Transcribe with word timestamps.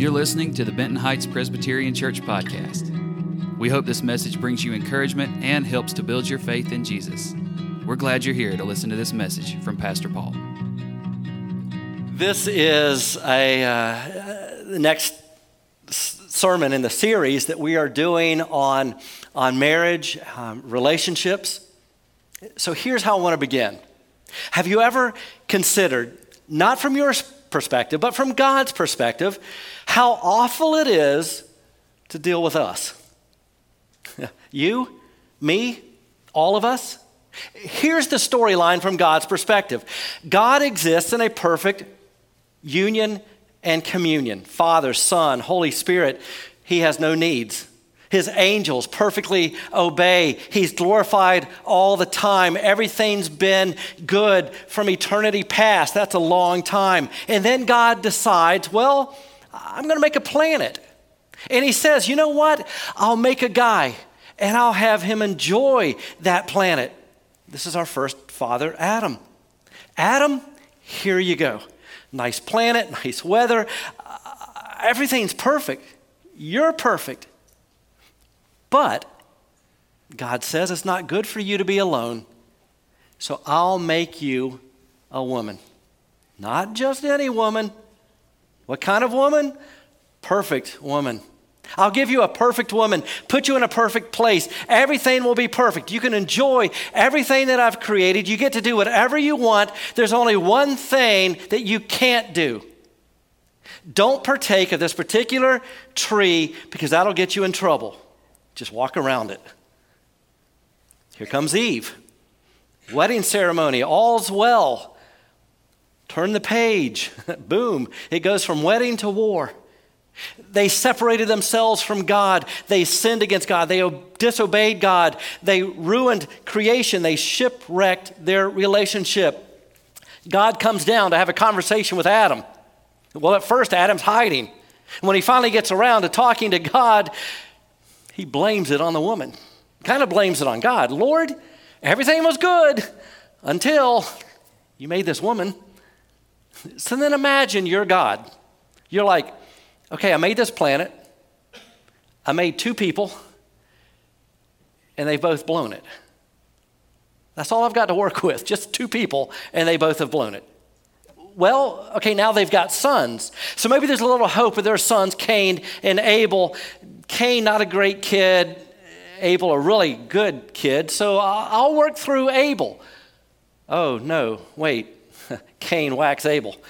You're 0.00 0.10
listening 0.10 0.54
to 0.54 0.64
the 0.64 0.72
Benton 0.72 0.96
Heights 0.96 1.26
Presbyterian 1.26 1.92
Church 1.92 2.22
podcast. 2.22 2.88
We 3.58 3.68
hope 3.68 3.84
this 3.84 4.02
message 4.02 4.40
brings 4.40 4.64
you 4.64 4.72
encouragement 4.72 5.44
and 5.44 5.66
helps 5.66 5.92
to 5.92 6.02
build 6.02 6.26
your 6.26 6.38
faith 6.38 6.72
in 6.72 6.84
Jesus. 6.84 7.34
We're 7.84 7.96
glad 7.96 8.24
you're 8.24 8.34
here 8.34 8.56
to 8.56 8.64
listen 8.64 8.88
to 8.88 8.96
this 8.96 9.12
message 9.12 9.62
from 9.62 9.76
Pastor 9.76 10.08
Paul. 10.08 10.34
This 12.14 12.46
is 12.46 13.18
a 13.18 13.62
uh, 13.62 14.64
the 14.64 14.78
next 14.78 15.22
sermon 15.90 16.72
in 16.72 16.80
the 16.80 16.88
series 16.88 17.44
that 17.48 17.58
we 17.58 17.76
are 17.76 17.90
doing 17.90 18.40
on 18.40 18.98
on 19.34 19.58
marriage, 19.58 20.18
um, 20.34 20.62
relationships. 20.64 21.60
So 22.56 22.72
here's 22.72 23.02
how 23.02 23.18
I 23.18 23.20
want 23.20 23.34
to 23.34 23.38
begin. 23.38 23.78
Have 24.52 24.66
you 24.66 24.80
ever 24.80 25.12
considered, 25.46 26.16
not 26.48 26.80
from 26.80 26.96
your 26.96 27.12
perspective, 27.50 28.00
but 28.00 28.14
from 28.14 28.32
God's 28.32 28.72
perspective, 28.72 29.38
how 29.86 30.12
awful 30.22 30.74
it 30.76 30.86
is 30.86 31.44
to 32.08 32.18
deal 32.18 32.42
with 32.42 32.56
us? 32.56 32.94
you, 34.50 35.00
me, 35.40 35.82
all 36.32 36.56
of 36.56 36.64
us. 36.64 36.98
Here's 37.54 38.08
the 38.08 38.16
storyline 38.16 38.82
from 38.82 38.96
God's 38.96 39.26
perspective 39.26 39.84
God 40.28 40.62
exists 40.62 41.12
in 41.12 41.20
a 41.20 41.30
perfect 41.30 41.84
union 42.62 43.20
and 43.62 43.84
communion 43.84 44.42
Father, 44.42 44.94
Son, 44.94 45.40
Holy 45.40 45.70
Spirit. 45.70 46.20
He 46.64 46.80
has 46.80 47.00
no 47.00 47.14
needs. 47.14 47.66
His 48.10 48.28
angels 48.28 48.86
perfectly 48.86 49.54
obey. 49.72 50.38
He's 50.50 50.72
glorified 50.72 51.48
all 51.64 51.96
the 51.96 52.06
time. 52.06 52.56
Everything's 52.56 53.28
been 53.28 53.76
good 54.04 54.52
from 54.66 54.90
eternity 54.90 55.44
past. 55.44 55.94
That's 55.94 56.14
a 56.14 56.20
long 56.20 56.62
time. 56.62 57.08
And 57.28 57.44
then 57.44 57.64
God 57.64 58.02
decides, 58.02 58.72
well, 58.72 59.16
I'm 59.52 59.84
going 59.84 59.96
to 59.96 60.00
make 60.00 60.16
a 60.16 60.20
planet. 60.20 60.80
And 61.50 61.64
He 61.64 61.72
says, 61.72 62.08
you 62.08 62.16
know 62.16 62.30
what? 62.30 62.66
I'll 62.96 63.16
make 63.16 63.42
a 63.42 63.48
guy 63.48 63.94
and 64.40 64.56
I'll 64.56 64.72
have 64.72 65.02
him 65.02 65.22
enjoy 65.22 65.94
that 66.20 66.48
planet. 66.48 66.92
This 67.46 67.66
is 67.66 67.76
our 67.76 67.86
first 67.86 68.30
father, 68.30 68.74
Adam. 68.78 69.18
Adam, 69.96 70.40
here 70.80 71.18
you 71.18 71.36
go. 71.36 71.60
Nice 72.10 72.40
planet, 72.40 72.90
nice 73.04 73.24
weather. 73.24 73.66
Uh, 74.04 74.16
everything's 74.80 75.34
perfect. 75.34 75.84
You're 76.34 76.72
perfect. 76.72 77.26
But 78.70 79.04
God 80.16 80.42
says 80.44 80.70
it's 80.70 80.84
not 80.84 81.06
good 81.06 81.26
for 81.26 81.40
you 81.40 81.58
to 81.58 81.64
be 81.64 81.78
alone. 81.78 82.24
So 83.18 83.40
I'll 83.44 83.78
make 83.78 84.22
you 84.22 84.60
a 85.10 85.22
woman. 85.22 85.58
Not 86.38 86.72
just 86.72 87.04
any 87.04 87.28
woman. 87.28 87.70
What 88.66 88.80
kind 88.80 89.04
of 89.04 89.12
woman? 89.12 89.56
Perfect 90.22 90.80
woman. 90.80 91.20
I'll 91.76 91.90
give 91.90 92.10
you 92.10 92.22
a 92.22 92.28
perfect 92.28 92.72
woman, 92.72 93.04
put 93.28 93.46
you 93.46 93.56
in 93.56 93.62
a 93.62 93.68
perfect 93.68 94.12
place. 94.12 94.48
Everything 94.68 95.22
will 95.22 95.34
be 95.34 95.48
perfect. 95.48 95.92
You 95.92 96.00
can 96.00 96.14
enjoy 96.14 96.70
everything 96.92 97.46
that 97.46 97.60
I've 97.60 97.78
created. 97.78 98.26
You 98.26 98.36
get 98.36 98.54
to 98.54 98.60
do 98.60 98.76
whatever 98.76 99.16
you 99.16 99.36
want. 99.36 99.70
There's 99.94 100.12
only 100.12 100.36
one 100.36 100.76
thing 100.76 101.38
that 101.50 101.62
you 101.62 101.78
can't 101.78 102.34
do. 102.34 102.62
Don't 103.92 104.24
partake 104.24 104.72
of 104.72 104.80
this 104.80 104.92
particular 104.92 105.62
tree 105.94 106.56
because 106.70 106.90
that'll 106.90 107.14
get 107.14 107.36
you 107.36 107.44
in 107.44 107.52
trouble. 107.52 107.96
Just 108.54 108.72
walk 108.72 108.96
around 108.96 109.30
it. 109.30 109.40
Here 111.16 111.26
comes 111.26 111.54
Eve. 111.54 111.96
Wedding 112.92 113.22
ceremony, 113.22 113.82
all's 113.82 114.30
well. 114.30 114.96
Turn 116.08 116.32
the 116.32 116.40
page. 116.40 117.12
Boom. 117.48 117.88
It 118.10 118.20
goes 118.20 118.44
from 118.44 118.62
wedding 118.62 118.96
to 118.98 119.08
war. 119.08 119.52
They 120.50 120.68
separated 120.68 121.28
themselves 121.28 121.82
from 121.82 122.04
God. 122.04 122.44
They 122.66 122.84
sinned 122.84 123.22
against 123.22 123.46
God. 123.46 123.68
They 123.68 123.88
disobeyed 124.18 124.80
God. 124.80 125.16
They 125.42 125.62
ruined 125.62 126.26
creation. 126.44 127.02
They 127.02 127.16
shipwrecked 127.16 128.24
their 128.24 128.48
relationship. 128.48 129.46
God 130.28 130.58
comes 130.58 130.84
down 130.84 131.12
to 131.12 131.16
have 131.16 131.28
a 131.28 131.32
conversation 131.32 131.96
with 131.96 132.06
Adam. 132.06 132.44
Well, 133.14 133.34
at 133.34 133.44
first, 133.44 133.72
Adam's 133.72 134.02
hiding. 134.02 134.50
When 135.00 135.14
he 135.14 135.22
finally 135.22 135.50
gets 135.50 135.70
around 135.70 136.02
to 136.02 136.08
talking 136.08 136.50
to 136.50 136.58
God, 136.58 137.10
he 138.12 138.24
blames 138.24 138.70
it 138.70 138.80
on 138.80 138.92
the 138.92 139.00
woman. 139.00 139.32
Kind 139.84 140.02
of 140.02 140.08
blames 140.08 140.42
it 140.42 140.48
on 140.48 140.60
God. 140.60 140.90
Lord, 140.90 141.32
everything 141.82 142.22
was 142.24 142.36
good 142.36 142.84
until 143.42 144.04
you 144.78 144.88
made 144.88 145.06
this 145.06 145.22
woman. 145.22 145.54
So 146.76 146.96
then 146.96 147.12
imagine 147.12 147.66
you're 147.66 147.84
God. 147.84 148.30
You're 148.88 149.04
like, 149.04 149.32
okay, 149.92 150.12
I 150.12 150.16
made 150.16 150.36
this 150.36 150.50
planet, 150.50 150.92
I 152.26 152.32
made 152.32 152.58
two 152.58 152.74
people, 152.74 153.12
and 154.96 155.08
they've 155.08 155.20
both 155.20 155.46
blown 155.46 155.72
it. 155.72 155.84
That's 157.34 157.52
all 157.52 157.64
I've 157.64 157.72
got 157.72 157.86
to 157.86 157.94
work 157.94 158.22
with, 158.22 158.44
just 158.44 158.72
two 158.72 158.88
people, 158.88 159.32
and 159.52 159.66
they 159.66 159.76
both 159.76 160.00
have 160.00 160.10
blown 160.10 160.34
it. 160.34 160.44
Well, 161.36 161.90
okay, 161.96 162.12
now 162.12 162.32
they've 162.32 162.50
got 162.50 162.72
sons. 162.72 163.32
So 163.56 163.68
maybe 163.68 163.86
there's 163.86 164.00
a 164.00 164.06
little 164.06 164.28
hope 164.28 164.56
with 164.56 164.64
their 164.64 164.76
sons, 164.76 165.14
Cain 165.14 165.62
and 165.82 165.98
Abel. 165.98 166.56
Cain, 167.10 167.42
not 167.42 167.60
a 167.60 167.66
great 167.66 168.02
kid. 168.02 168.56
Abel, 169.18 169.50
a 169.52 169.58
really 169.58 169.94
good 169.94 170.54
kid. 170.54 170.92
So 170.92 171.18
I'll 171.18 171.74
work 171.74 171.96
through 171.96 172.30
Abel. 172.30 172.80
Oh, 173.68 173.98
no, 173.98 174.40
wait. 174.54 174.86
Cain 175.60 175.96
whacks 175.96 176.24
Abel. 176.24 176.56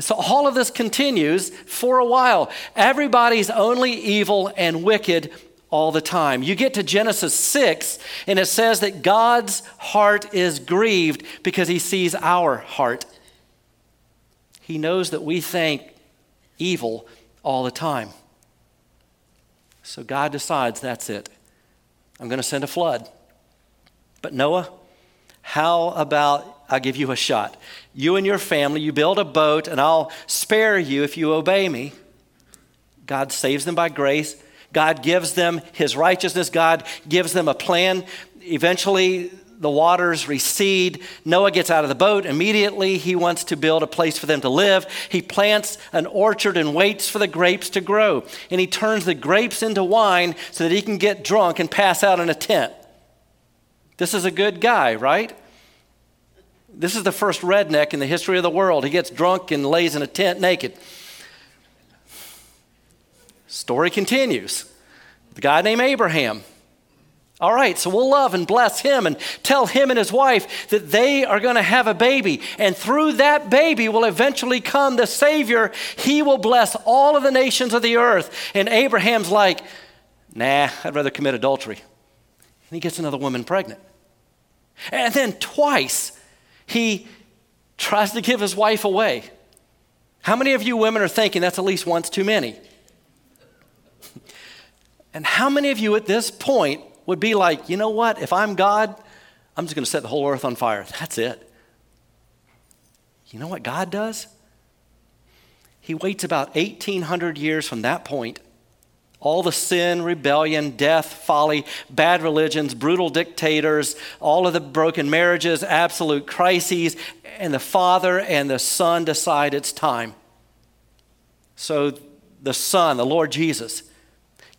So 0.00 0.14
all 0.14 0.46
of 0.46 0.54
this 0.54 0.70
continues 0.70 1.48
for 1.48 2.00
a 2.00 2.04
while. 2.04 2.50
Everybody's 2.76 3.48
only 3.48 3.92
evil 3.92 4.52
and 4.54 4.82
wicked 4.84 5.32
all 5.70 5.90
the 5.90 6.02
time. 6.02 6.42
You 6.42 6.54
get 6.54 6.74
to 6.74 6.82
Genesis 6.82 7.32
6, 7.32 7.98
and 8.26 8.38
it 8.38 8.44
says 8.44 8.80
that 8.80 9.00
God's 9.00 9.60
heart 9.78 10.34
is 10.34 10.58
grieved 10.58 11.24
because 11.42 11.66
he 11.66 11.78
sees 11.78 12.14
our 12.14 12.58
heart. 12.58 13.06
He 14.60 14.76
knows 14.76 15.10
that 15.10 15.22
we 15.22 15.40
think 15.40 15.82
evil 16.58 17.06
all 17.42 17.64
the 17.64 17.70
time. 17.70 18.10
So 19.82 20.02
God 20.02 20.32
decides 20.32 20.80
that's 20.80 21.10
it. 21.10 21.28
I'm 22.18 22.28
going 22.28 22.38
to 22.38 22.42
send 22.42 22.64
a 22.64 22.66
flood. 22.66 23.08
But 24.22 24.34
Noah, 24.34 24.68
how 25.42 25.88
about 25.90 26.46
I'll 26.68 26.80
give 26.80 26.96
you 26.96 27.10
a 27.10 27.16
shot? 27.16 27.56
You 27.94 28.16
and 28.16 28.26
your 28.26 28.38
family, 28.38 28.80
you 28.80 28.92
build 28.92 29.18
a 29.18 29.24
boat, 29.24 29.68
and 29.68 29.80
I'll 29.80 30.12
spare 30.26 30.78
you 30.78 31.02
if 31.02 31.16
you 31.16 31.32
obey 31.32 31.68
me. 31.68 31.92
God 33.06 33.32
saves 33.32 33.64
them 33.64 33.74
by 33.74 33.88
grace. 33.88 34.40
God 34.72 35.02
gives 35.02 35.34
them 35.34 35.60
his 35.72 35.96
righteousness. 35.96 36.50
God 36.50 36.84
gives 37.08 37.32
them 37.32 37.48
a 37.48 37.54
plan. 37.54 38.04
Eventually, 38.42 39.32
the 39.60 39.70
waters 39.70 40.26
recede. 40.26 41.02
Noah 41.24 41.50
gets 41.50 41.70
out 41.70 41.84
of 41.84 41.90
the 41.90 41.94
boat. 41.94 42.24
Immediately, 42.24 42.96
he 42.96 43.14
wants 43.14 43.44
to 43.44 43.56
build 43.56 43.82
a 43.82 43.86
place 43.86 44.18
for 44.18 44.24
them 44.24 44.40
to 44.40 44.48
live. 44.48 44.86
He 45.10 45.20
plants 45.20 45.76
an 45.92 46.06
orchard 46.06 46.56
and 46.56 46.74
waits 46.74 47.08
for 47.08 47.18
the 47.18 47.26
grapes 47.26 47.68
to 47.70 47.82
grow. 47.82 48.24
And 48.50 48.58
he 48.58 48.66
turns 48.66 49.04
the 49.04 49.14
grapes 49.14 49.62
into 49.62 49.84
wine 49.84 50.34
so 50.50 50.64
that 50.64 50.74
he 50.74 50.80
can 50.80 50.96
get 50.96 51.22
drunk 51.22 51.58
and 51.58 51.70
pass 51.70 52.02
out 52.02 52.20
in 52.20 52.30
a 52.30 52.34
tent. 52.34 52.72
This 53.98 54.14
is 54.14 54.24
a 54.24 54.30
good 54.30 54.62
guy, 54.62 54.94
right? 54.94 55.36
This 56.72 56.96
is 56.96 57.02
the 57.02 57.12
first 57.12 57.42
redneck 57.42 57.92
in 57.92 58.00
the 58.00 58.06
history 58.06 58.38
of 58.38 58.42
the 58.42 58.48
world. 58.48 58.84
He 58.84 58.90
gets 58.90 59.10
drunk 59.10 59.50
and 59.50 59.66
lays 59.66 59.94
in 59.94 60.00
a 60.00 60.06
tent 60.06 60.40
naked. 60.40 60.74
Story 63.46 63.90
continues. 63.90 64.64
The 65.34 65.42
guy 65.42 65.60
named 65.60 65.82
Abraham. 65.82 66.44
All 67.40 67.54
right, 67.54 67.78
so 67.78 67.88
we'll 67.88 68.10
love 68.10 68.34
and 68.34 68.46
bless 68.46 68.80
him 68.80 69.06
and 69.06 69.18
tell 69.42 69.64
him 69.64 69.90
and 69.90 69.98
his 69.98 70.12
wife 70.12 70.68
that 70.68 70.90
they 70.90 71.24
are 71.24 71.40
going 71.40 71.54
to 71.54 71.62
have 71.62 71.86
a 71.86 71.94
baby. 71.94 72.42
And 72.58 72.76
through 72.76 73.12
that 73.12 73.48
baby 73.48 73.88
will 73.88 74.04
eventually 74.04 74.60
come 74.60 74.96
the 74.96 75.06
Savior. 75.06 75.72
He 75.96 76.20
will 76.20 76.36
bless 76.36 76.76
all 76.84 77.16
of 77.16 77.22
the 77.22 77.30
nations 77.30 77.72
of 77.72 77.80
the 77.80 77.96
earth. 77.96 78.50
And 78.54 78.68
Abraham's 78.68 79.30
like, 79.30 79.60
nah, 80.34 80.68
I'd 80.84 80.94
rather 80.94 81.08
commit 81.08 81.32
adultery. 81.32 81.76
And 81.76 82.76
he 82.76 82.80
gets 82.80 82.98
another 82.98 83.16
woman 83.16 83.44
pregnant. 83.44 83.80
And 84.92 85.12
then 85.14 85.32
twice, 85.32 86.18
he 86.66 87.08
tries 87.78 88.12
to 88.12 88.20
give 88.20 88.40
his 88.40 88.54
wife 88.54 88.84
away. 88.84 89.24
How 90.20 90.36
many 90.36 90.52
of 90.52 90.62
you 90.62 90.76
women 90.76 91.00
are 91.00 91.08
thinking 91.08 91.40
that's 91.40 91.58
at 91.58 91.64
least 91.64 91.86
once 91.86 92.10
too 92.10 92.24
many? 92.24 92.58
and 95.14 95.24
how 95.24 95.48
many 95.48 95.70
of 95.70 95.78
you 95.78 95.96
at 95.96 96.04
this 96.04 96.30
point 96.30 96.82
would 97.06 97.20
be 97.20 97.34
like, 97.34 97.68
you 97.68 97.76
know 97.76 97.90
what? 97.90 98.20
If 98.20 98.32
I'm 98.32 98.54
God, 98.54 98.94
I'm 99.56 99.66
just 99.66 99.74
going 99.74 99.84
to 99.84 99.90
set 99.90 100.02
the 100.02 100.08
whole 100.08 100.28
earth 100.28 100.44
on 100.44 100.56
fire. 100.56 100.84
That's 100.98 101.18
it. 101.18 101.50
You 103.30 103.38
know 103.38 103.48
what 103.48 103.62
God 103.62 103.90
does? 103.90 104.26
He 105.80 105.94
waits 105.94 106.24
about 106.24 106.54
1,800 106.54 107.38
years 107.38 107.66
from 107.68 107.82
that 107.82 108.04
point 108.04 108.40
all 109.20 109.42
the 109.42 109.52
sin, 109.52 110.00
rebellion, 110.00 110.70
death, 110.70 111.12
folly, 111.12 111.66
bad 111.90 112.22
religions, 112.22 112.74
brutal 112.74 113.10
dictators, 113.10 113.94
all 114.18 114.46
of 114.46 114.54
the 114.54 114.60
broken 114.60 115.10
marriages, 115.10 115.62
absolute 115.62 116.26
crises, 116.26 116.96
and 117.38 117.52
the 117.52 117.58
Father 117.58 118.18
and 118.18 118.48
the 118.48 118.58
Son 118.58 119.04
decide 119.04 119.52
it's 119.52 119.72
time. 119.72 120.14
So 121.54 121.98
the 122.42 122.54
Son, 122.54 122.96
the 122.96 123.04
Lord 123.04 123.30
Jesus, 123.30 123.82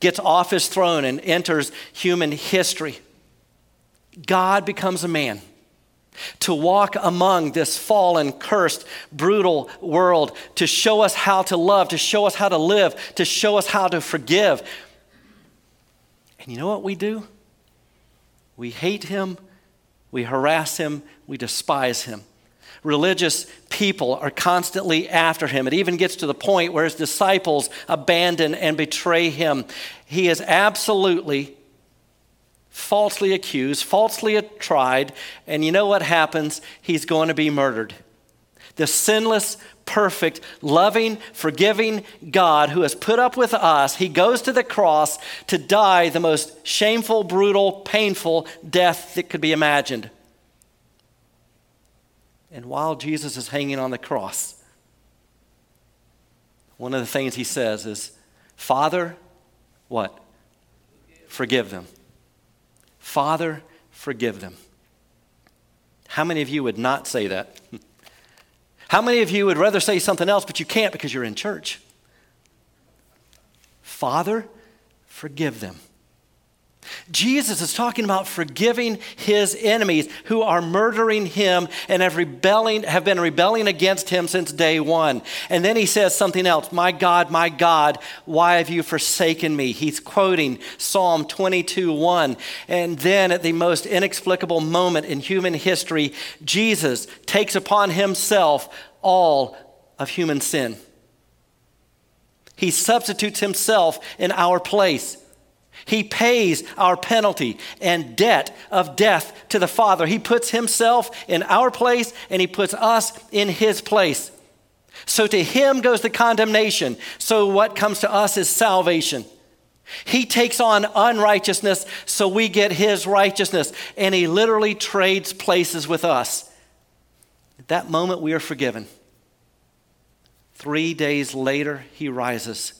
gets 0.01 0.19
off 0.19 0.51
his 0.51 0.67
throne 0.67 1.05
and 1.05 1.21
enters 1.21 1.71
human 1.93 2.31
history, 2.31 2.99
God 4.25 4.65
becomes 4.65 5.03
a 5.03 5.07
man 5.07 5.41
to 6.39 6.53
walk 6.53 6.95
among 7.01 7.53
this 7.53 7.77
fallen, 7.77 8.33
cursed, 8.33 8.85
brutal 9.11 9.69
world, 9.79 10.35
to 10.55 10.67
show 10.67 11.01
us 11.01 11.13
how 11.13 11.41
to 11.43 11.57
love, 11.57 11.89
to 11.89 11.97
show 11.97 12.25
us 12.25 12.35
how 12.35 12.49
to 12.49 12.57
live, 12.57 12.95
to 13.15 13.25
show 13.25 13.57
us 13.57 13.67
how 13.67 13.87
to 13.87 14.01
forgive. 14.01 14.61
And 16.39 16.51
you 16.51 16.57
know 16.57 16.67
what 16.67 16.83
we 16.83 16.95
do? 16.95 17.27
We 18.57 18.71
hate 18.71 19.05
him, 19.05 19.37
we 20.11 20.23
harass 20.23 20.77
him, 20.77 21.03
we 21.27 21.37
despise 21.37 22.03
him. 22.03 22.23
Religious 22.83 23.45
people 23.69 24.15
are 24.15 24.31
constantly 24.31 25.07
after 25.07 25.45
him. 25.47 25.67
It 25.67 25.73
even 25.73 25.97
gets 25.97 26.15
to 26.17 26.25
the 26.25 26.33
point 26.33 26.73
where 26.73 26.83
his 26.83 26.95
disciples 26.95 27.69
abandon 27.87 28.55
and 28.55 28.75
betray 28.75 29.29
him. 29.29 29.65
He 30.05 30.27
is 30.27 30.41
absolutely 30.41 31.55
falsely 32.69 33.33
accused, 33.33 33.83
falsely 33.83 34.41
tried, 34.57 35.13
and 35.45 35.63
you 35.63 35.71
know 35.71 35.85
what 35.85 36.01
happens? 36.01 36.61
He's 36.81 37.05
going 37.05 37.27
to 37.27 37.33
be 37.33 37.49
murdered. 37.49 37.93
The 38.77 38.87
sinless, 38.87 39.57
perfect, 39.85 40.39
loving, 40.61 41.17
forgiving 41.33 42.03
God 42.31 42.69
who 42.69 42.81
has 42.81 42.95
put 42.95 43.19
up 43.19 43.37
with 43.37 43.53
us, 43.53 43.97
he 43.97 44.07
goes 44.07 44.41
to 44.43 44.53
the 44.53 44.63
cross 44.63 45.19
to 45.47 45.57
die 45.57 46.09
the 46.09 46.19
most 46.19 46.65
shameful, 46.65 47.23
brutal, 47.23 47.73
painful 47.81 48.47
death 48.67 49.15
that 49.15 49.29
could 49.29 49.41
be 49.41 49.51
imagined. 49.51 50.09
And 52.51 52.65
while 52.65 52.95
Jesus 52.95 53.37
is 53.37 53.47
hanging 53.47 53.79
on 53.79 53.91
the 53.91 53.97
cross, 53.97 54.55
one 56.77 56.93
of 56.93 56.99
the 56.99 57.07
things 57.07 57.35
he 57.35 57.43
says 57.43 57.85
is, 57.85 58.11
Father, 58.55 59.15
what? 59.87 60.17
Forgive 61.27 61.69
them. 61.69 61.85
Father, 62.99 63.61
forgive 63.89 64.41
them. 64.41 64.55
How 66.07 66.23
many 66.23 66.41
of 66.41 66.49
you 66.49 66.63
would 66.63 66.77
not 66.77 67.07
say 67.07 67.27
that? 67.27 67.59
How 68.89 69.01
many 69.01 69.21
of 69.21 69.31
you 69.31 69.45
would 69.45 69.57
rather 69.57 69.79
say 69.79 69.99
something 69.99 70.27
else, 70.27 70.43
but 70.43 70.59
you 70.59 70.65
can't 70.65 70.91
because 70.91 71.13
you're 71.13 71.23
in 71.23 71.35
church? 71.35 71.79
Father, 73.81 74.45
forgive 75.05 75.61
them. 75.61 75.77
Jesus 77.11 77.61
is 77.61 77.73
talking 77.73 78.05
about 78.05 78.27
forgiving 78.27 78.99
his 79.15 79.55
enemies 79.59 80.09
who 80.25 80.41
are 80.41 80.61
murdering 80.61 81.25
him 81.25 81.67
and 81.87 82.01
have, 82.01 82.17
rebelling, 82.17 82.83
have 82.83 83.05
been 83.05 83.19
rebelling 83.19 83.67
against 83.67 84.09
him 84.09 84.27
since 84.27 84.51
day 84.51 84.79
one. 84.79 85.21
And 85.49 85.63
then 85.63 85.75
he 85.75 85.85
says 85.85 86.15
something 86.15 86.47
else 86.47 86.71
My 86.71 86.91
God, 86.91 87.29
my 87.29 87.49
God, 87.49 87.99
why 88.25 88.55
have 88.55 88.69
you 88.69 88.81
forsaken 88.83 89.55
me? 89.55 89.71
He's 89.71 89.99
quoting 89.99 90.59
Psalm 90.77 91.25
22 91.25 91.93
1. 91.93 92.37
And 92.67 92.97
then 92.99 93.31
at 93.31 93.43
the 93.43 93.53
most 93.53 93.85
inexplicable 93.85 94.61
moment 94.61 95.05
in 95.05 95.19
human 95.19 95.53
history, 95.53 96.13
Jesus 96.43 97.07
takes 97.25 97.55
upon 97.55 97.91
himself 97.91 98.69
all 99.01 99.55
of 99.99 100.09
human 100.09 100.41
sin. 100.41 100.77
He 102.55 102.71
substitutes 102.71 103.39
himself 103.39 103.99
in 104.19 104.31
our 104.31 104.59
place. 104.59 105.17
He 105.85 106.03
pays 106.03 106.63
our 106.77 106.95
penalty 106.95 107.57
and 107.81 108.15
debt 108.15 108.55
of 108.69 108.95
death 108.95 109.33
to 109.49 109.59
the 109.59 109.67
Father. 109.67 110.05
He 110.05 110.19
puts 110.19 110.49
Himself 110.49 111.11
in 111.27 111.43
our 111.43 111.71
place 111.71 112.13
and 112.29 112.41
He 112.41 112.47
puts 112.47 112.73
us 112.73 113.11
in 113.31 113.49
His 113.49 113.81
place. 113.81 114.31
So 115.05 115.27
to 115.27 115.43
Him 115.43 115.81
goes 115.81 116.01
the 116.01 116.09
condemnation. 116.09 116.97
So 117.17 117.47
what 117.47 117.75
comes 117.75 117.99
to 117.99 118.11
us 118.11 118.37
is 118.37 118.49
salvation. 118.49 119.25
He 120.05 120.25
takes 120.25 120.59
on 120.59 120.85
unrighteousness 120.85 121.85
so 122.05 122.27
we 122.27 122.47
get 122.47 122.71
His 122.71 123.07
righteousness. 123.07 123.73
And 123.97 124.13
He 124.13 124.27
literally 124.27 124.75
trades 124.75 125.33
places 125.33 125.87
with 125.87 126.05
us. 126.05 126.49
At 127.59 127.67
that 127.69 127.89
moment, 127.89 128.21
we 128.21 128.33
are 128.33 128.39
forgiven. 128.39 128.87
Three 130.55 130.93
days 130.93 131.33
later, 131.33 131.85
He 131.93 132.09
rises. 132.09 132.73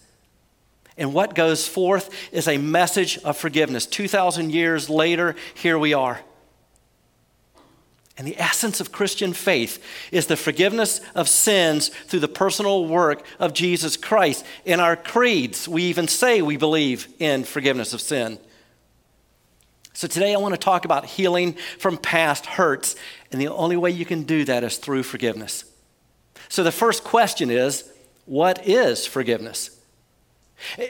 And 1.02 1.16
what 1.16 1.34
goes 1.34 1.68
forth 1.68 2.12
is 2.32 2.48
a 2.48 2.60
message 2.60 3.18
of 3.24 3.36
forgiveness. 3.36 3.88
2,000 3.88 4.52
years 4.52 4.88
later, 4.88 5.36
here 5.56 5.80
we 5.80 5.96
are. 5.96 6.22
And 8.16 8.28
the 8.28 8.40
essence 8.40 8.80
of 8.80 8.92
Christian 8.92 9.34
faith 9.34 9.84
is 10.12 10.28
the 10.28 10.38
forgiveness 10.38 11.02
of 11.16 11.28
sins 11.28 11.88
through 11.88 12.20
the 12.20 12.28
personal 12.28 12.86
work 12.86 13.26
of 13.40 13.56
Jesus 13.56 13.98
Christ. 13.98 14.46
In 14.64 14.80
our 14.80 14.96
creeds, 14.96 15.68
we 15.68 15.82
even 15.86 16.08
say 16.08 16.44
we 16.44 16.56
believe 16.56 17.08
in 17.18 17.46
forgiveness 17.46 17.94
of 17.94 18.02
sin. 18.02 18.38
So 19.94 20.08
today 20.08 20.36
I 20.36 20.38
want 20.38 20.54
to 20.54 20.60
talk 20.60 20.86
about 20.86 21.06
healing 21.06 21.54
from 21.80 21.98
past 21.98 22.46
hurts, 22.46 22.96
and 23.32 23.42
the 23.42 23.48
only 23.48 23.76
way 23.76 23.90
you 23.90 24.06
can 24.06 24.22
do 24.22 24.46
that 24.46 24.64
is 24.64 24.78
through 24.78 25.02
forgiveness. 25.02 25.66
So 26.48 26.62
the 26.64 26.72
first 26.72 27.04
question 27.04 27.50
is 27.50 27.92
what 28.28 28.68
is 28.68 29.08
forgiveness? 29.08 29.81